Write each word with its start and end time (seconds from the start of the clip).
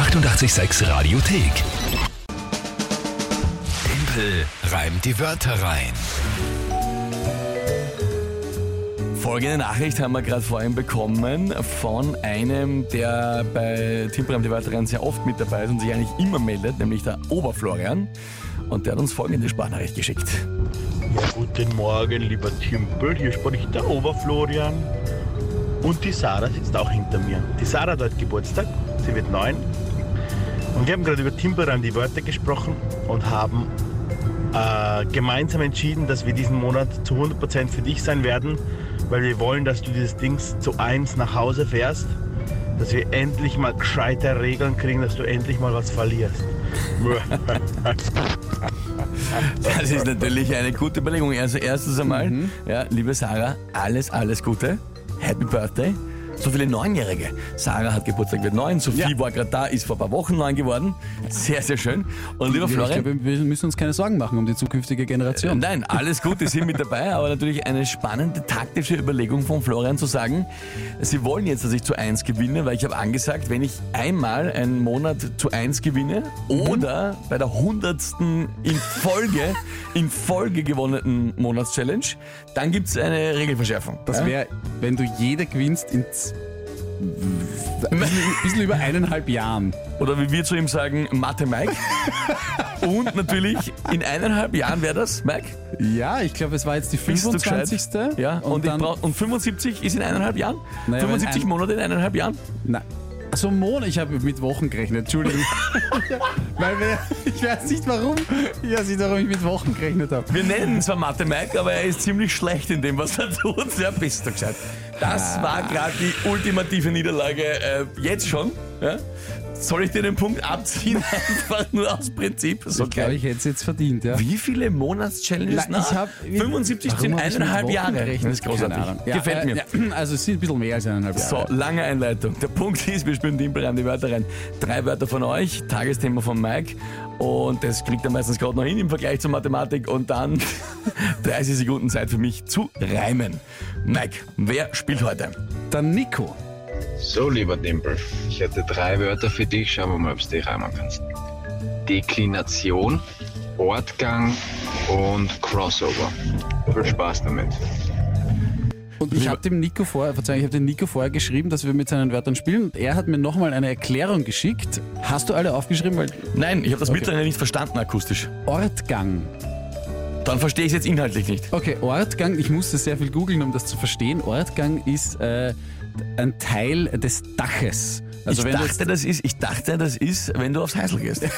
886 0.00 0.88
Radiothek. 0.88 1.52
Tempel 3.84 4.46
reimt 4.70 5.04
die 5.04 5.18
Wörter 5.18 5.62
rein. 5.62 5.92
Folgende 9.16 9.58
Nachricht 9.58 10.00
haben 10.00 10.12
wir 10.12 10.22
gerade 10.22 10.40
vorhin 10.40 10.74
bekommen 10.74 11.52
von 11.82 12.16
einem, 12.22 12.88
der 12.88 13.44
bei 13.52 14.08
Timbrem 14.14 14.42
die 14.42 14.48
Wörter 14.48 14.72
rein 14.72 14.86
sehr 14.86 15.02
oft 15.02 15.26
mit 15.26 15.38
dabei 15.38 15.64
ist 15.64 15.70
und 15.70 15.80
sich 15.80 15.92
eigentlich 15.92 16.18
immer 16.18 16.38
meldet, 16.38 16.78
nämlich 16.78 17.02
der 17.02 17.18
Oberflorian. 17.28 18.08
Und 18.70 18.86
der 18.86 18.94
hat 18.94 19.00
uns 19.00 19.12
folgende 19.12 19.50
Sprachnachricht 19.50 19.96
geschickt. 19.96 20.28
Ja, 21.14 21.28
guten 21.34 21.76
Morgen, 21.76 22.22
lieber 22.22 22.50
Timpel. 22.58 23.18
Hier 23.18 23.32
spricht 23.32 23.74
der 23.74 23.86
Oberflorian. 23.86 24.72
Und 25.82 26.02
die 26.02 26.12
Sarah 26.12 26.48
sitzt 26.48 26.74
auch 26.74 26.90
hinter 26.90 27.18
mir. 27.18 27.42
Die 27.60 27.66
Sarah 27.66 27.92
hat 27.92 28.00
heute 28.00 28.16
Geburtstag. 28.16 28.66
Sie 29.04 29.14
wird 29.14 29.30
neun. 29.30 29.56
Und 30.80 30.86
wir 30.86 30.94
haben 30.94 31.04
gerade 31.04 31.20
über 31.20 31.36
Timpelreim 31.36 31.82
die 31.82 31.94
Wörter 31.94 32.22
gesprochen 32.22 32.74
und 33.06 33.28
haben 33.28 33.66
äh, 34.54 35.04
gemeinsam 35.04 35.60
entschieden, 35.60 36.06
dass 36.06 36.24
wir 36.24 36.32
diesen 36.32 36.56
Monat 36.56 37.06
zu 37.06 37.16
100% 37.16 37.68
für 37.68 37.82
dich 37.82 38.02
sein 38.02 38.24
werden, 38.24 38.56
weil 39.10 39.22
wir 39.22 39.38
wollen, 39.38 39.66
dass 39.66 39.82
du 39.82 39.90
dieses 39.90 40.16
Dings 40.16 40.58
zu 40.58 40.78
eins 40.78 41.18
nach 41.18 41.34
Hause 41.34 41.66
fährst, 41.66 42.06
dass 42.78 42.94
wir 42.94 43.12
endlich 43.12 43.58
mal 43.58 43.74
gescheite 43.74 44.40
Regeln 44.40 44.74
kriegen, 44.78 45.02
dass 45.02 45.16
du 45.16 45.22
endlich 45.22 45.60
mal 45.60 45.74
was 45.74 45.90
verlierst. 45.90 46.42
Das 49.62 49.90
ist 49.90 50.06
natürlich 50.06 50.54
eine 50.54 50.72
gute 50.72 51.00
Überlegung. 51.00 51.32
Also 51.38 51.58
erstens 51.58 51.98
einmal, 51.98 52.30
ja, 52.66 52.84
liebe 52.90 53.14
Sarah, 53.14 53.56
alles, 53.72 54.10
alles 54.10 54.42
Gute. 54.42 54.78
Happy 55.20 55.44
Birthday. 55.44 55.94
So 56.40 56.50
viele 56.50 56.66
Neunjährige. 56.66 57.28
Sarah 57.56 57.92
hat 57.92 58.06
Geburtstag, 58.06 58.42
wird 58.42 58.54
neun. 58.54 58.80
Sophie 58.80 59.00
Ja. 59.00 59.18
war 59.18 59.30
gerade 59.30 59.50
da, 59.50 59.66
ist 59.66 59.84
vor 59.84 59.96
ein 59.96 59.98
paar 59.98 60.10
Wochen 60.10 60.36
neun 60.38 60.54
geworden. 60.56 60.94
Sehr, 61.28 61.60
sehr 61.60 61.76
schön. 61.76 62.06
Und 62.38 62.52
lieber 62.54 62.64
Ich 62.64 62.72
Florian, 62.72 63.02
glaube, 63.04 63.22
wir 63.24 63.38
müssen 63.40 63.66
uns 63.66 63.76
keine 63.76 63.92
Sorgen 63.92 64.16
machen 64.16 64.38
um 64.38 64.46
die 64.46 64.54
zukünftige 64.56 65.04
Generation. 65.04 65.58
Nein, 65.58 65.84
alles 65.84 66.22
gut, 66.22 66.40
die 66.40 66.46
sind 66.46 66.64
mit 66.66 66.80
dabei, 66.80 67.14
aber 67.14 67.28
natürlich 67.28 67.66
eine 67.66 67.84
spannende 67.84 68.44
taktische 68.46 68.94
Überlegung 68.94 69.42
von 69.42 69.60
Florian 69.60 69.98
zu 69.98 70.06
sagen, 70.06 70.46
sie 71.00 71.22
wollen 71.24 71.46
jetzt, 71.46 71.62
dass 71.64 71.72
ich 71.72 71.82
zu 71.82 71.94
1 71.94 72.24
gewinne, 72.24 72.64
weil 72.64 72.74
ich 72.76 72.84
habe 72.84 72.96
angesagt, 72.96 73.50
wenn 73.50 73.60
ich 73.60 73.72
einmal 73.92 74.50
einen 74.50 74.80
Monat 74.82 75.18
zu 75.36 75.50
1 75.50 75.82
gewinne 75.82 76.22
oder 76.48 77.16
bei 77.28 77.36
der 77.36 77.52
hundertsten 77.52 78.48
in 78.62 78.76
Folge, 78.76 79.54
in 79.94 80.08
Folge 80.10 80.62
gewonnenen 80.62 81.32
Monatschallenge, 81.36 82.04
dann 82.54 82.70
gibt 82.70 82.88
es 82.88 82.96
eine 82.96 83.34
Regelverschärfung. 83.36 83.98
Das 84.06 84.24
wäre, 84.24 84.46
wenn 84.80 84.96
du 84.96 85.04
jede 85.18 85.46
gewinnst 85.46 85.92
in 85.92 86.04
ein 87.90 87.98
bisschen, 88.42 88.60
über 88.62 88.74
eineinhalb 88.74 89.28
Jahren. 89.28 89.72
Oder 90.00 90.18
wie 90.18 90.30
wir 90.30 90.44
zu 90.44 90.54
ihm 90.54 90.68
sagen, 90.68 91.08
Mathe 91.12 91.46
Mike. 91.46 91.72
Und 92.82 93.14
natürlich 93.16 93.72
in 93.92 94.02
eineinhalb 94.04 94.54
Jahren 94.54 94.82
wäre 94.82 94.94
das, 94.94 95.24
Mike. 95.24 95.46
Ja, 95.78 96.20
ich 96.20 96.34
glaube, 96.34 96.56
es 96.56 96.66
war 96.66 96.76
jetzt 96.76 96.92
die 96.92 96.96
Bist 96.98 97.24
du 97.24 97.32
gescheit? 97.32 97.68
25. 97.68 98.18
Ja, 98.18 98.38
und, 98.38 98.52
und 98.52 98.66
dann, 98.66 98.80
und 98.82 99.16
75 99.16 99.82
ist 99.82 99.96
in 99.96 100.02
eineinhalb 100.02 100.36
Jahren? 100.36 100.56
Naja, 100.86 101.02
wenn 101.02 101.08
75 101.20 101.42
ein- 101.42 101.48
Monate 101.48 101.72
in 101.74 101.78
eineinhalb 101.80 102.14
Jahren? 102.14 102.36
Nein. 102.64 102.82
Also 103.30 103.50
Mon, 103.50 103.82
ich 103.84 103.98
habe 103.98 104.18
mit 104.18 104.40
Wochen 104.40 104.70
gerechnet, 104.70 105.00
Entschuldigung. 105.00 105.40
Weil 106.58 106.78
wir, 106.80 106.98
ich 107.24 107.42
weiß 107.42 107.70
nicht 107.70 107.86
warum, 107.86 108.16
ich 108.62 108.72
weiß 108.72 108.88
nicht, 108.88 109.00
warum 109.00 109.18
ich 109.18 109.26
mit 109.26 109.42
Wochen 109.44 109.74
gerechnet 109.74 110.10
habe. 110.10 110.34
Wir 110.34 110.42
nennen 110.44 110.82
zwar 110.82 110.96
Mathe 110.96 111.24
Mike, 111.24 111.58
aber 111.58 111.72
er 111.72 111.84
ist 111.84 112.02
ziemlich 112.02 112.34
schlecht 112.34 112.70
in 112.70 112.82
dem, 112.82 112.98
was 112.98 113.18
er 113.18 113.30
tut. 113.42 113.78
Ja, 113.78 113.90
bist 113.90 114.26
du 114.26 114.32
gescheit. 114.32 114.56
Das 114.98 115.40
war 115.42 115.62
gerade 115.62 115.92
die 115.98 116.28
ultimative 116.28 116.90
Niederlage 116.90 117.44
äh, 117.44 117.86
jetzt 118.00 118.28
schon. 118.28 118.52
Ja? 118.80 118.96
Soll 119.60 119.84
ich 119.84 119.90
dir 119.90 120.02
den 120.02 120.16
Punkt 120.16 120.42
abziehen? 120.42 120.96
Einfach 121.28 121.66
nur 121.70 121.92
aus 121.96 122.08
Prinzip. 122.10 122.62
So 122.66 122.84
Ich 122.84 122.90
glaube, 122.90 123.14
ich 123.14 123.22
hätte 123.22 123.36
es 123.36 123.44
jetzt 123.44 123.62
verdient, 123.62 124.04
ja. 124.04 124.18
Wie 124.18 124.38
viele 124.38 124.70
Monatschallenges? 124.70 125.66
Na, 125.68 125.80
ich 125.80 125.94
hab- 125.94 126.08
75 126.22 126.90
Warum 126.92 127.02
sind 127.02 127.14
eineinhalb 127.20 127.70
Jahre. 127.70 127.92
gerechnet? 127.92 128.24
Das 128.32 128.38
ist 128.40 128.44
großartig. 128.44 128.76
Keine 128.78 128.90
Ahnung. 128.90 129.02
Ja, 129.06 129.16
Gefällt 129.16 129.42
äh, 129.42 129.46
mir. 129.46 129.56
Ja, 129.56 129.94
also 129.94 130.14
es 130.14 130.24
sind 130.24 130.36
ein 130.36 130.40
bisschen 130.40 130.58
mehr 130.58 130.74
als 130.76 130.86
eineinhalb 130.86 131.18
Jahre. 131.18 131.46
So, 131.48 131.54
lange 131.54 131.82
Einleitung. 131.82 132.34
Der 132.40 132.48
Punkt 132.48 132.88
ist, 132.88 133.04
wir 133.06 133.14
spielen 133.14 133.36
Dimpel 133.36 133.64
rein, 133.66 133.76
die 133.76 133.84
Wörter 133.84 134.10
rein. 134.10 134.24
Drei 134.60 134.84
Wörter 134.84 135.06
von 135.06 135.22
euch, 135.22 135.62
Tagesthema 135.68 136.22
von 136.22 136.40
Mike. 136.40 136.76
Und 137.18 137.62
das 137.62 137.84
kriegt 137.84 138.02
er 138.04 138.10
meistens 138.10 138.38
gerade 138.38 138.56
noch 138.56 138.64
hin 138.64 138.78
im 138.78 138.88
Vergleich 138.88 139.20
zur 139.20 139.30
Mathematik. 139.30 139.88
Und 139.88 140.08
dann 140.08 140.40
30 141.24 141.56
Sekunden 141.58 141.90
Zeit 141.90 142.10
für 142.10 142.18
mich 142.18 142.46
zu 142.46 142.70
reimen. 142.80 143.38
Mike, 143.84 144.20
wer 144.38 144.74
spielt 144.74 145.02
heute? 145.02 145.30
Dann 145.70 145.90
Nico. 145.90 146.34
So, 146.98 147.28
lieber 147.28 147.56
Dimpel, 147.56 147.96
ich 148.28 148.40
hätte 148.40 148.64
drei 148.66 148.98
Wörter 148.98 149.30
für 149.30 149.46
dich. 149.46 149.72
Schauen 149.72 149.90
wir 149.90 149.98
mal, 149.98 150.12
ob 150.12 150.20
du 150.20 150.28
die 150.28 150.38
reimen 150.38 150.70
kannst. 150.76 151.02
Deklination, 151.88 153.00
Ortgang 153.58 154.34
und 154.88 155.42
Crossover. 155.42 156.12
Viel 156.72 156.84
Spaß 156.84 157.24
damit. 157.24 157.48
Und 159.00 159.14
ich 159.14 159.28
habe 159.28 159.40
dem 159.40 159.60
Nico 159.60 159.84
vorher, 159.84 160.12
Verzeihung, 160.12 160.40
ich 160.40 160.44
habe 160.44 160.52
dem 160.52 160.66
Nico 160.66 160.86
vorher 160.86 161.10
geschrieben, 161.10 161.48
dass 161.48 161.64
wir 161.64 161.72
mit 161.72 161.88
seinen 161.88 162.12
Wörtern 162.12 162.34
spielen 162.34 162.64
und 162.64 162.76
er 162.76 162.96
hat 162.96 163.08
mir 163.08 163.16
nochmal 163.16 163.54
eine 163.54 163.68
Erklärung 163.68 164.24
geschickt. 164.24 164.82
Hast 165.00 165.30
du 165.30 165.34
alle 165.34 165.54
aufgeschrieben? 165.54 165.96
Weil 165.96 166.08
Nein, 166.34 166.64
ich 166.64 166.72
habe 166.72 166.80
das 166.80 166.90
mittlerweile 166.90 167.24
nicht 167.24 167.38
verstanden 167.38 167.78
akustisch. 167.78 168.28
Ortgang. 168.44 169.22
Dann 170.24 170.38
verstehe 170.38 170.66
ich 170.66 170.72
es 170.72 170.74
jetzt 170.74 170.86
inhaltlich 170.86 171.28
nicht. 171.28 171.50
Okay, 171.50 171.78
Ortgang, 171.80 172.38
ich 172.38 172.50
musste 172.50 172.76
sehr 172.76 172.98
viel 172.98 173.10
googeln, 173.10 173.40
um 173.40 173.52
das 173.52 173.64
zu 173.64 173.78
verstehen. 173.78 174.20
Ortgang 174.20 174.82
ist 174.84 175.18
äh, 175.18 175.54
ein 176.16 176.38
Teil 176.38 176.86
des 176.86 177.22
Daches. 177.36 178.02
Also 178.26 178.46
ich, 178.46 178.52
dachte, 178.54 178.84
das 178.84 179.02
ist, 179.06 179.24
ich 179.24 179.38
dachte, 179.38 179.78
das 179.78 179.96
ist, 179.96 180.30
wenn 180.38 180.52
du 180.52 180.62
aufs 180.62 180.76
Heisel 180.76 181.00
gehst. 181.00 181.22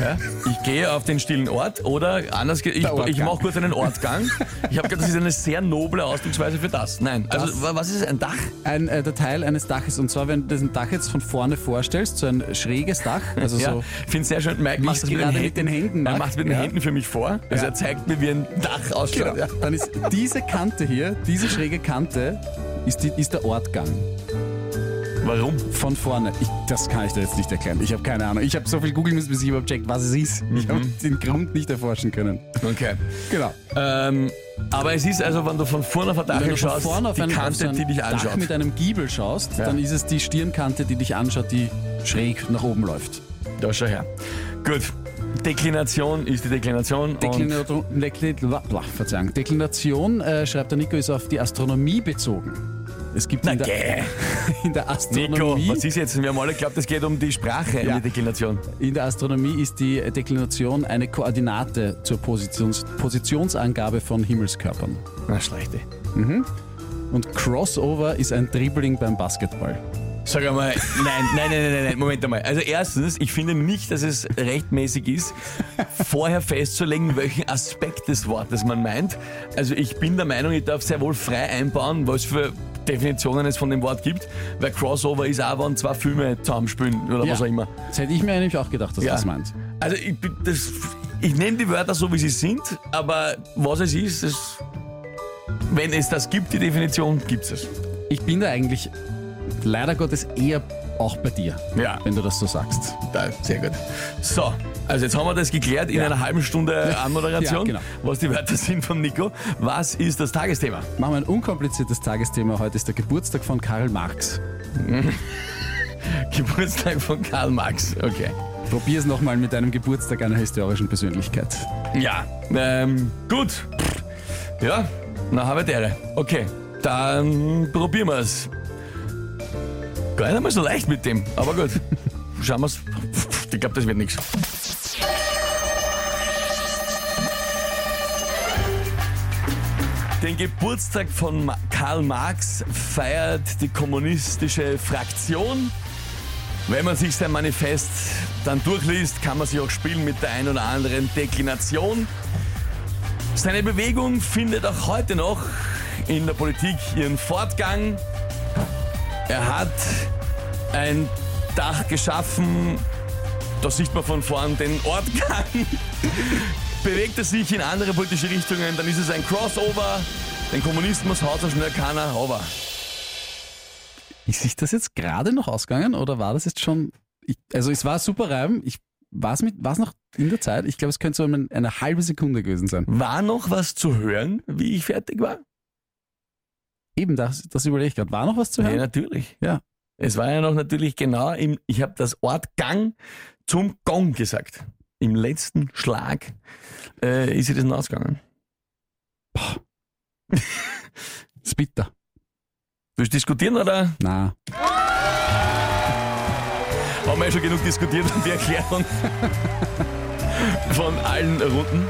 Ja? 0.00 0.18
Ich 0.50 0.60
gehe 0.64 0.90
auf 0.92 1.04
den 1.04 1.20
stillen 1.20 1.48
Ort 1.48 1.84
oder 1.84 2.20
anders, 2.32 2.60
ich, 2.62 2.74
ich 2.74 2.82
mache 3.20 3.38
kurz 3.40 3.56
einen 3.56 3.72
Ortgang. 3.72 4.28
Ich 4.68 4.76
habe 4.76 4.88
gedacht, 4.88 5.02
das 5.04 5.10
ist 5.10 5.16
eine 5.16 5.30
sehr 5.30 5.60
noble 5.60 6.04
Ausdrucksweise 6.04 6.58
für 6.58 6.68
das. 6.68 7.00
Nein, 7.00 7.26
also 7.28 7.46
Das- 7.46 7.62
wa- 7.62 7.76
was 7.76 7.90
ist 7.90 8.00
es, 8.02 8.06
ein 8.08 8.18
Dach? 8.18 8.34
ein, 8.64 8.88
äh, 8.88 9.04
der 9.04 9.14
Teil 9.14 9.44
eines 9.44 9.68
Daches 9.68 10.00
und 10.00 10.10
zwar, 10.10 10.26
wenn 10.26 10.48
du 10.48 10.56
das 10.58 10.72
Dach 10.72 10.90
jetzt 10.90 11.12
von 11.12 11.20
vorne 11.20 11.56
vorstellst, 11.56 12.18
so 12.18 12.26
ein 12.26 12.42
schräges 12.56 13.02
Dach, 13.02 13.22
also 13.36 13.56
Ja, 13.58 13.74
so 13.74 13.84
ich 14.04 14.10
finde 14.10 14.22
es 14.22 14.28
sehr 14.30 14.40
schön. 14.40 14.60
Mike 14.60 14.82
macht 14.82 14.96
ich's 14.96 15.00
das 15.02 15.10
gerade 15.10 15.38
mit 15.38 15.56
den 15.56 15.68
Händen 15.68 15.98
Er 16.06 16.10
mache. 16.10 16.18
macht 16.18 16.30
es 16.32 16.36
mit 16.38 16.46
den 16.46 16.52
Ja. 16.54 16.58
Händen 16.58 16.80
für 16.80 16.90
mich 16.90 17.06
vor. 17.06 17.38
Also 17.50 17.62
Ja. 17.64 17.70
er 17.70 17.74
zeigt 17.74 18.08
mir, 18.08 18.20
wie 18.20 18.30
ein 18.30 18.46
Dach 18.60 18.90
ausschaut. 18.96 19.34
Genau. 19.36 19.46
Dann 19.60 19.72
ist 19.74 19.88
diese 20.10 20.42
Kante 20.42 20.84
hier, 20.84 21.14
diese 21.28 21.48
schräge 21.48 21.78
Kante, 21.78 22.40
ist, 22.86 23.02
die, 23.02 23.12
ist 23.16 23.32
der 23.32 23.44
Ortgang. 23.44 23.88
Warum? 25.26 25.58
Von 25.58 25.96
vorne. 25.96 26.32
Ich, 26.40 26.48
das 26.68 26.86
kann 26.88 27.06
ich 27.06 27.12
dir 27.12 27.22
jetzt 27.22 27.38
nicht 27.38 27.50
erklären. 27.50 27.80
Ich 27.82 27.92
habe 27.94 28.02
keine 28.02 28.26
Ahnung. 28.26 28.42
Ich 28.44 28.54
habe 28.54 28.68
so 28.68 28.78
viel 28.80 28.92
googeln 28.92 29.16
müssen, 29.16 29.30
bis 29.30 29.40
ich 29.42 29.48
überhaupt 29.48 29.68
checkt, 29.68 29.88
was 29.88 30.02
es 30.02 30.14
ist. 30.14 30.44
Ich 30.54 30.68
habe 30.68 30.82
den 31.02 31.18
Grund 31.18 31.54
nicht 31.54 31.70
erforschen 31.70 32.10
können. 32.10 32.40
Okay. 32.62 32.92
Genau. 33.30 33.54
Ähm, 33.74 34.30
aber 34.70 34.94
es 34.94 35.06
ist 35.06 35.22
also, 35.22 35.46
wenn 35.46 35.56
du 35.56 35.64
von 35.64 35.82
vorne 35.82 36.10
auf 36.10 36.18
ein 36.18 36.26
Dach 36.26 36.40
Wenn 36.42 36.50
du 36.50 36.56
von 36.58 36.68
schaust, 36.68 36.82
vorne 36.82 37.08
auf 37.08 37.16
die 37.16 37.22
einen, 37.22 37.32
Kante, 37.32 37.72
die 37.72 37.86
dich 37.86 37.96
Dach 37.96 38.12
anschaut. 38.12 38.36
mit 38.36 38.52
einem 38.52 38.74
Giebel 38.74 39.08
schaust, 39.08 39.56
Ja. 39.56 39.64
dann 39.64 39.78
ist 39.78 39.92
es 39.92 40.04
die 40.04 40.20
Stirnkante, 40.20 40.84
die 40.84 40.96
dich 40.96 41.16
anschaut, 41.16 41.50
die 41.50 41.70
schräg 42.04 42.50
nach 42.50 42.62
oben 42.62 42.82
läuft. 42.82 43.22
Da 43.62 43.72
schau 43.72 43.86
her. 43.86 44.04
Gut. 44.62 44.82
Deklination 45.44 46.26
ist 46.26 46.44
die 46.44 46.48
Deklination. 46.50 47.18
Deklination, 47.18 47.84
Verzeihung. 48.94 49.32
Deklination, 49.32 50.20
äh, 50.20 50.46
schreibt 50.46 50.70
der 50.70 50.78
Nico, 50.78 50.96
ist 50.96 51.10
auf 51.10 51.28
die 51.28 51.40
Astronomie 51.40 52.00
bezogen. 52.02 52.52
Es 53.14 53.28
gibt 53.28 53.46
in, 53.46 53.58
der, 53.58 53.66
in 54.64 54.72
der 54.72 54.82
Nico, 54.82 54.92
Astronomie 54.92 55.68
was 55.68 55.84
ist 55.84 55.96
jetzt? 55.96 56.20
Wir 56.20 56.28
haben 56.28 56.38
alle 56.38 56.52
geglaubt, 56.52 56.76
es 56.76 56.86
geht 56.86 57.04
um 57.04 57.18
die 57.18 57.30
Sprache 57.30 57.78
in 57.78 57.86
Ja. 57.86 57.92
der 57.94 58.02
Deklination. 58.02 58.58
In 58.80 58.94
der 58.94 59.04
Astronomie 59.04 59.60
ist 59.62 59.78
die 59.78 60.00
Deklination 60.10 60.84
eine 60.84 61.06
Koordinate 61.08 61.96
zur 62.02 62.18
Positions 62.18 62.84
Positionsangabe 62.98 64.00
von 64.00 64.24
Himmelskörpern. 64.24 64.96
Na, 65.28 65.40
schlechte. 65.40 65.78
Und 67.12 67.32
Crossover 67.34 68.16
ist 68.16 68.32
ein 68.32 68.50
Dribbling 68.50 68.98
beim 68.98 69.16
Basketball. 69.16 69.78
Sag 70.26 70.46
einmal, 70.46 70.70
nein, 71.04 71.24
nein, 71.36 71.50
nein, 71.50 71.72
nein, 71.72 71.84
nein, 71.84 71.98
Moment 71.98 72.24
einmal. 72.24 72.40
Also 72.42 72.62
erstens, 72.62 73.16
ich 73.20 73.30
finde 73.30 73.54
nicht, 73.54 73.90
dass 73.90 74.02
es 74.02 74.26
rechtmäßig 74.38 75.06
ist, 75.06 75.34
vorher 76.02 76.40
festzulegen, 76.40 77.14
welchen 77.14 77.46
Aspekt 77.48 78.08
des 78.08 78.26
Wortes 78.26 78.64
man 78.64 78.82
meint. 78.82 79.18
Also 79.56 79.74
ich 79.74 79.96
bin 79.98 80.16
der 80.16 80.24
Meinung, 80.24 80.52
ich 80.52 80.64
darf 80.64 80.82
sehr 80.82 81.00
wohl 81.02 81.12
frei 81.12 81.50
einbauen, 81.50 82.06
was 82.06 82.24
für 82.24 82.52
Definitionen 82.88 83.46
es 83.46 83.56
von 83.56 83.70
dem 83.70 83.82
Wort 83.82 84.02
gibt, 84.02 84.28
weil 84.60 84.70
Crossover 84.70 85.26
ist 85.26 85.40
auch, 85.42 85.58
wenn 85.64 85.76
zwei 85.76 85.94
Filme 85.94 86.36
zusammenspielen 86.42 87.12
oder 87.12 87.26
was 87.28 87.40
auch 87.42 87.46
immer. 87.46 87.66
Das 87.88 87.98
hätte 87.98 88.12
ich 88.12 88.22
mir 88.22 88.32
eigentlich 88.34 88.56
auch 88.56 88.70
gedacht, 88.70 88.96
dass 88.96 89.04
Ja. 89.04 89.12
du 89.12 89.16
das 89.16 89.24
meinst. 89.24 89.54
Also 89.80 89.96
ich, 89.96 90.14
das, 90.44 90.70
ich 91.20 91.34
nehme 91.36 91.56
die 91.56 91.68
Wörter 91.68 91.94
so, 91.94 92.12
wie 92.12 92.18
sie 92.18 92.28
sind, 92.28 92.60
aber 92.92 93.36
was 93.56 93.80
es 93.80 93.94
ist, 93.94 94.22
das, 94.22 94.58
wenn 95.72 95.92
es 95.92 96.08
das 96.08 96.28
gibt, 96.30 96.52
die 96.52 96.58
Definition, 96.58 97.20
gibt 97.26 97.50
es. 97.50 97.66
Ich 98.10 98.20
bin 98.20 98.40
da 98.40 98.48
eigentlich 98.50 98.90
leider 99.62 99.94
Gottes 99.94 100.24
eher 100.36 100.62
auch 100.98 101.16
bei 101.18 101.30
dir, 101.30 101.56
Ja. 101.76 101.98
wenn 102.04 102.14
du 102.14 102.22
das 102.22 102.38
so 102.38 102.46
sagst. 102.46 102.94
Da, 103.12 103.28
sehr 103.42 103.58
gut. 103.58 103.72
So, 104.22 104.52
also 104.88 105.04
jetzt 105.04 105.16
haben 105.16 105.26
wir 105.26 105.34
das 105.34 105.50
geklärt 105.50 105.90
in 105.90 105.96
Ja. 105.96 106.06
einer 106.06 106.20
halben 106.20 106.42
Stunde 106.42 106.96
Anmoderation, 107.04 107.58
Ja, 107.58 107.64
genau. 107.64 107.80
was 108.02 108.18
die 108.20 108.30
Wörter 108.30 108.56
sind 108.56 108.84
von 108.84 109.00
Nico. 109.00 109.30
Was 109.58 109.94
ist 109.94 110.20
das 110.20 110.32
Tagesthema? 110.32 110.80
Machen 110.98 111.12
wir 111.12 111.16
ein 111.18 111.24
unkompliziertes 111.24 112.00
Tagesthema. 112.00 112.58
Heute 112.58 112.76
ist 112.76 112.86
der 112.86 112.94
Geburtstag 112.94 113.44
von 113.44 113.60
Karl 113.60 113.88
Marx. 113.88 114.40
Geburtstag 116.36 117.00
von 117.00 117.22
Karl 117.22 117.50
Marx. 117.50 117.94
Okay. 117.96 118.30
Probier 118.70 118.98
es 118.98 119.04
nochmal 119.04 119.36
mit 119.36 119.54
einem 119.54 119.70
Geburtstag 119.70 120.22
einer 120.22 120.36
historischen 120.36 120.88
Persönlichkeit. 120.88 121.56
Ja, 121.94 122.24
ähm, 122.54 123.10
gut. 123.28 123.66
Ja, 124.60 124.88
na, 125.30 125.46
habe 125.46 125.62
Ehre. 125.70 125.94
Okay, 126.16 126.46
dann 126.82 127.68
probieren 127.72 128.08
wir 128.08 128.18
es. 128.18 128.48
Gar 130.24 130.30
nicht 130.30 130.36
einmal 130.38 130.52
so 130.52 130.62
leicht 130.62 130.88
mit 130.88 131.04
dem, 131.04 131.22
aber 131.36 131.52
gut. 131.52 131.70
Schauen 132.40 132.62
wir 132.62 132.66
es. 132.66 132.80
Ich 133.52 133.60
glaube, 133.60 133.74
das 133.74 133.86
wird 133.86 133.98
nichts. 133.98 134.16
Den 140.22 140.38
Geburtstag 140.38 141.10
von 141.10 141.52
Karl 141.68 142.02
Marx 142.02 142.64
feiert 142.72 143.60
die 143.60 143.68
kommunistische 143.68 144.78
Fraktion. 144.78 145.70
Wenn 146.68 146.86
man 146.86 146.96
sich 146.96 147.14
sein 147.14 147.30
Manifest 147.30 147.90
dann 148.46 148.64
durchliest, 148.64 149.20
kann 149.20 149.36
man 149.36 149.46
sich 149.46 149.60
auch 149.60 149.68
spielen 149.68 150.06
mit 150.06 150.22
der 150.22 150.30
ein 150.30 150.48
oder 150.48 150.62
anderen 150.62 151.10
Deklination. 151.14 152.08
Seine 153.34 153.62
Bewegung 153.62 154.22
findet 154.22 154.64
auch 154.64 154.86
heute 154.86 155.16
noch 155.16 155.42
in 156.08 156.24
der 156.24 156.32
Politik 156.32 156.76
ihren 156.96 157.18
Fortgang. 157.18 157.98
Er 159.34 159.58
hat 159.58 159.72
ein 160.72 161.08
Dach 161.56 161.88
geschaffen, 161.88 162.78
da 163.62 163.68
sieht 163.68 163.92
man 163.92 164.04
von 164.04 164.22
vorn 164.22 164.56
den 164.56 164.78
Ortgang. 164.84 165.44
Bewegt 166.84 167.18
er 167.18 167.24
sich 167.24 167.52
in 167.52 167.60
andere 167.60 167.92
politische 167.94 168.30
Richtungen, 168.30 168.76
dann 168.76 168.86
ist 168.86 168.98
es 168.98 169.10
ein 169.10 169.26
Crossover. 169.26 170.00
Den 170.52 170.62
Kommunismus 170.62 171.20
haut 171.20 171.40
so 171.40 171.50
schnell 171.50 171.72
keiner 171.72 172.14
over. 172.14 172.40
Ist 174.26 174.42
sich 174.42 174.54
das 174.54 174.70
jetzt 174.70 174.94
gerade 174.94 175.32
noch 175.32 175.48
ausgegangen 175.48 175.96
oder 175.96 176.20
war 176.20 176.34
das 176.34 176.44
jetzt 176.44 176.60
schon. 176.60 176.92
Ich, 177.26 177.36
also, 177.52 177.72
es 177.72 177.84
war 177.84 177.98
super 177.98 178.30
Reim. 178.30 178.62
Ich, 178.64 178.76
war 179.10 179.32
es 179.32 179.42
noch 179.42 179.94
in 180.16 180.30
der 180.30 180.40
Zeit? 180.40 180.64
Ich 180.64 180.78
glaube, 180.78 180.90
es 180.90 181.00
könnte 181.00 181.16
so 181.16 181.24
eine, 181.24 181.48
eine 181.50 181.80
halbe 181.80 182.02
Sekunde 182.02 182.44
gewesen 182.44 182.68
sein. 182.68 182.84
War 182.86 183.20
noch 183.20 183.50
was 183.50 183.74
zu 183.74 183.96
hören, 183.96 184.42
wie 184.46 184.76
ich 184.76 184.84
fertig 184.84 185.20
war? 185.20 185.40
Eben, 186.96 187.16
das, 187.16 187.42
das 187.48 187.66
überlege 187.66 187.88
ich 187.88 187.94
gerade. 187.94 188.10
War 188.10 188.26
noch 188.26 188.36
was 188.36 188.50
zu 188.52 188.62
Ja, 188.62 188.68
hören? 188.68 188.78
natürlich. 188.78 189.36
Ja. 189.40 189.60
Es 189.96 190.16
war 190.16 190.30
ja 190.30 190.40
noch 190.40 190.54
natürlich 190.54 190.96
genau 190.96 191.32
im, 191.32 191.58
ich 191.66 191.82
habe 191.82 191.94
das 191.96 192.20
Wort 192.22 192.56
Gang 192.56 192.94
zum 193.46 193.76
Gong 193.84 194.12
gesagt. 194.12 194.64
Im 195.00 195.14
letzten 195.14 195.68
Schlag 195.72 196.32
äh, 197.02 197.36
ist 197.36 197.46
sie 197.46 197.54
das 197.54 197.64
ausgegangen. 197.70 198.20
Das 200.28 200.40
ist 201.42 201.56
bitter. 201.56 201.90
Willst 202.96 203.12
du 203.12 203.16
diskutieren 203.16 203.56
oder 203.56 203.92
Na, 204.02 204.34
haben 207.06 207.18
wir 207.18 207.26
ja 207.26 207.32
schon 207.32 207.42
genug 207.42 207.62
diskutiert 207.64 208.04
und 208.14 208.24
die 208.24 208.30
Erklärung 208.30 208.84
von 210.72 210.96
allen 211.00 211.40
Runden? 211.42 211.86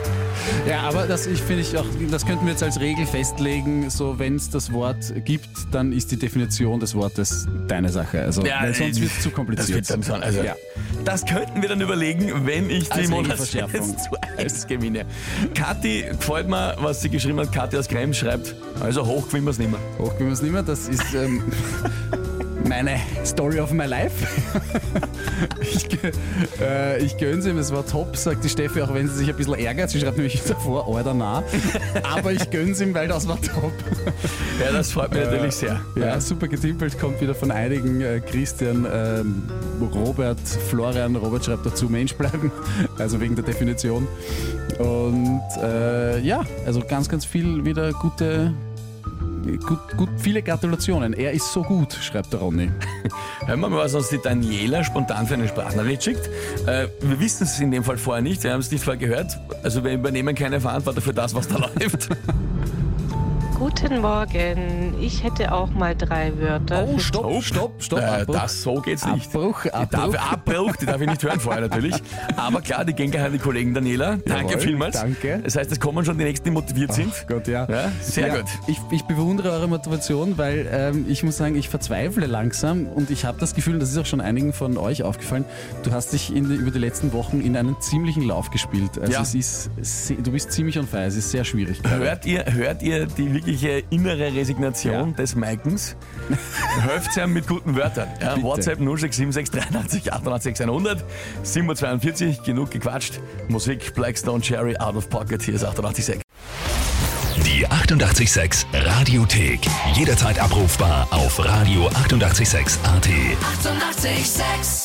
Ja, 0.68 0.80
aber 0.82 1.06
das 1.06 1.26
ich 1.26 1.40
finde 1.42 1.62
ich 1.62 1.76
auch, 1.76 1.84
das 2.10 2.24
könnten 2.26 2.44
wir 2.46 2.52
jetzt 2.52 2.62
als 2.62 2.80
Regel 2.80 3.06
festlegen, 3.06 3.88
so 3.90 4.18
wenn 4.18 4.36
es 4.36 4.50
das 4.50 4.72
Wort 4.72 5.12
gibt, 5.24 5.48
dann 5.72 5.92
ist 5.92 6.10
die 6.10 6.16
Definition 6.16 6.80
des 6.80 6.94
Wortes 6.94 7.46
deine 7.68 7.88
Sache. 7.90 8.20
Also 8.22 8.44
Ja, 8.44 8.62
weil 8.62 8.74
sonst 8.74 8.98
äh, 8.98 9.02
wird 9.02 9.12
es 9.12 9.22
zu 9.22 9.28
Das, 9.28 9.34
kompliziert. 9.36 9.88
wird 9.88 10.08
dann 10.08 10.22
also, 10.22 10.42
Ja. 10.42 10.54
das 11.04 11.24
könnten 11.24 11.60
wir 11.62 11.68
dann 11.68 11.80
überlegen, 11.80 12.46
wenn 12.46 12.70
ich 12.70 12.84
die 12.84 12.92
Als 12.92 13.10
Regelverschärfung. 13.10 13.96
zu 13.98 14.10
eins 14.38 14.66
gewinne. 14.66 15.04
Kathi, 15.54 16.04
gefällt 16.10 16.48
mir, 16.48 16.76
was 16.80 17.02
sie 17.02 17.08
geschrieben 17.10 17.40
hat. 17.40 17.52
Kathi 17.52 17.76
aus 17.78 17.88
Krems 17.88 18.16
schreibt, 18.18 18.54
also 18.80 19.06
hoch 19.06 19.26
gewinnen 19.28 19.46
wir 19.46 19.50
es 19.50 19.58
nicht 19.58 19.70
mehr. 19.70 19.80
Hoch 19.98 20.16
können 20.16 20.28
wir 20.30 20.34
es 20.34 20.42
nicht 20.42 20.52
mehr, 20.52 20.62
das 20.62 20.88
ist 20.88 21.14
ähm, 21.14 21.42
meine 22.68 22.98
Story 23.24 23.60
of 23.60 23.72
my 23.72 23.86
life. 23.86 24.26
ich, 25.60 25.86
äh, 26.60 27.02
ich 27.02 27.16
gönn's 27.18 27.46
ihm, 27.46 27.58
es 27.58 27.72
war 27.72 27.86
top, 27.86 28.16
sagt 28.16 28.44
die 28.44 28.48
Steffi, 28.48 28.82
auch 28.82 28.92
wenn 28.94 29.08
sie 29.08 29.16
sich 29.16 29.28
ein 29.28 29.36
bisschen 29.36 29.54
ärgert. 29.54 29.90
Sie 29.90 30.00
schreibt 30.00 30.16
nämlich 30.16 30.42
davor, 30.46 30.94
Alter, 30.94 31.14
nah. 31.14 31.42
Aber 32.02 32.32
ich 32.32 32.50
gönn's 32.50 32.80
ihm, 32.80 32.94
weil 32.94 33.08
das 33.08 33.28
war 33.28 33.40
top. 33.40 33.72
Ja, 34.60 34.72
das 34.72 34.92
freut 34.92 35.12
mich 35.12 35.24
natürlich 35.24 35.54
sehr. 35.56 35.80
Ja, 35.96 36.20
super 36.20 36.48
getimpelt, 36.48 36.98
kommt 36.98 37.20
wieder 37.20 37.34
von 37.34 37.50
einigen. 37.50 38.00
Äh, 38.00 38.20
Christian, 38.20 38.86
ähm, 38.92 39.42
Robert, 39.94 40.40
Florian, 40.68 41.16
Robert 41.16 41.44
schreibt 41.44 41.66
dazu 41.66 41.88
Mensch 41.88 42.14
bleiben, 42.14 42.50
also 42.98 43.20
wegen 43.20 43.34
der 43.34 43.44
Definition. 43.44 44.06
Und 44.78 45.42
äh, 45.62 46.20
ja, 46.20 46.44
also 46.66 46.82
ganz, 46.88 47.08
ganz 47.08 47.24
viel 47.24 47.64
wieder 47.64 47.92
gute, 47.92 48.52
gut, 49.44 49.96
gut, 49.96 50.08
viele 50.16 50.42
Gratulationen. 50.42 51.12
Er 51.12 51.32
ist 51.32 51.52
so 51.52 51.62
gut, 51.62 51.92
schreibt 51.92 52.32
der 52.32 52.40
Ronny. 52.40 52.70
Hören 53.46 53.60
wir 53.60 53.68
mal, 53.68 53.78
was 53.78 53.94
uns 53.94 54.08
die 54.08 54.20
Daniela 54.20 54.82
spontan 54.84 55.26
für 55.26 55.34
eine 55.34 55.48
Sprachnachricht 55.48 56.04
schickt. 56.04 56.28
Äh, 56.66 56.88
wir 57.00 57.20
wissen 57.20 57.44
es 57.44 57.60
in 57.60 57.70
dem 57.70 57.84
Fall 57.84 57.98
vorher 57.98 58.22
nicht, 58.22 58.42
wir 58.42 58.52
haben 58.52 58.60
es 58.60 58.70
nicht 58.70 58.84
vorher 58.84 58.98
gehört. 58.98 59.38
Also 59.62 59.84
wir 59.84 59.92
übernehmen 59.92 60.34
keine 60.34 60.60
Verantwortung 60.60 61.02
für 61.02 61.14
das, 61.14 61.34
was 61.34 61.48
da 61.48 61.58
läuft. 61.80 62.08
Guten 63.64 64.02
Morgen. 64.02 64.92
Ich 65.00 65.24
hätte 65.24 65.50
auch 65.50 65.70
mal 65.70 65.94
drei 65.96 66.38
Wörter. 66.38 66.86
Oh, 66.86 66.98
stopp, 66.98 67.42
stopp, 67.42 67.82
stopp. 67.82 67.98
Äh, 67.98 68.02
Abbruch. 68.04 68.34
das, 68.34 68.62
so 68.62 68.74
geht's 68.74 69.06
nicht. 69.06 69.34
Abbruch, 69.34 69.62
Die 69.62 69.68
darf, 69.70 69.94
Abbruch. 69.94 70.32
Abbruch, 70.32 70.76
die 70.76 70.84
darf 70.84 71.00
ich 71.00 71.08
nicht 71.08 71.22
hören 71.22 71.40
vorher 71.40 71.62
natürlich. 71.62 71.94
Aber 72.36 72.60
klar, 72.60 72.84
die 72.84 72.92
gehen 72.92 73.10
gleich 73.10 73.24
an 73.24 73.32
die 73.32 73.38
Kollegen 73.38 73.72
Daniela. 73.72 74.18
Danke 74.26 74.50
Jawohl, 74.52 74.60
vielmals. 74.60 74.96
danke. 75.00 75.40
Das 75.42 75.56
heißt, 75.56 75.72
es 75.72 75.80
kommen 75.80 76.04
schon 76.04 76.18
die 76.18 76.24
Nächsten, 76.24 76.44
die 76.44 76.50
motiviert 76.50 76.92
sind. 76.92 77.10
Gott, 77.26 77.48
ja. 77.48 77.66
Ja, 77.70 77.90
sehr 78.02 78.26
Ja, 78.26 78.36
gut. 78.36 78.50
Ich, 78.66 78.78
ich 78.90 79.02
bewundere 79.04 79.50
eure 79.52 79.66
Motivation, 79.66 80.36
weil 80.36 80.68
ähm, 80.70 81.06
ich 81.08 81.22
muss 81.22 81.38
sagen, 81.38 81.56
ich 81.56 81.70
verzweifle 81.70 82.26
langsam 82.26 82.86
und 82.86 83.08
ich 83.10 83.24
habe 83.24 83.40
das 83.40 83.54
Gefühl, 83.54 83.78
das 83.78 83.90
ist 83.90 83.96
auch 83.96 84.04
schon 84.06 84.20
einigen 84.20 84.52
von 84.52 84.76
euch 84.76 85.04
aufgefallen, 85.04 85.46
du 85.84 85.90
hast 85.92 86.12
dich 86.12 86.36
in, 86.36 86.50
über 86.50 86.70
die 86.70 86.78
letzten 86.80 87.14
Wochen 87.14 87.40
in 87.40 87.56
einen 87.56 87.80
ziemlichen 87.80 88.24
Lauf 88.24 88.50
gespielt. 88.50 88.98
Also 89.00 89.10
Ja. 89.10 89.22
es 89.22 89.34
ist, 89.34 89.70
du 90.22 90.32
bist 90.32 90.52
ziemlich 90.52 90.78
on 90.78 90.86
fire, 90.86 91.04
es 91.04 91.16
ist 91.16 91.30
sehr 91.30 91.44
schwierig. 91.44 91.80
Hört 91.88 92.26
ihr, 92.26 92.44
hört 92.52 92.82
ihr 92.82 93.06
die 93.06 93.53
wirkliche 93.54 93.84
innere 93.90 94.34
Resignation 94.34 95.10
Ja. 95.10 95.16
des 95.16 95.34
Maikens? 95.36 95.96
Helft 96.80 97.16
ihm 97.16 97.32
mit 97.32 97.46
guten 97.46 97.76
Wörtern. 97.76 98.08
Ja. 98.20 98.40
WhatsApp 98.42 98.80
0676 98.80 100.12
88 100.12 100.60
100 100.62 101.04
742, 101.42 102.42
genug 102.42 102.70
gequatscht. 102.70 103.20
Musik 103.48 103.94
Blackstone 103.94 104.40
Cherry 104.40 104.76
Out 104.76 104.96
of 104.96 105.08
Pocket, 105.08 105.42
hier 105.42 105.54
ist 105.54 105.64
886. 105.64 106.20
Die 107.44 107.66
886 107.66 108.66
Radiothek. 108.72 109.60
Jederzeit 109.94 110.38
abrufbar 110.40 111.06
auf 111.10 111.38
radio886.at. 111.38 111.96
886! 112.04 112.78
886 112.84 114.83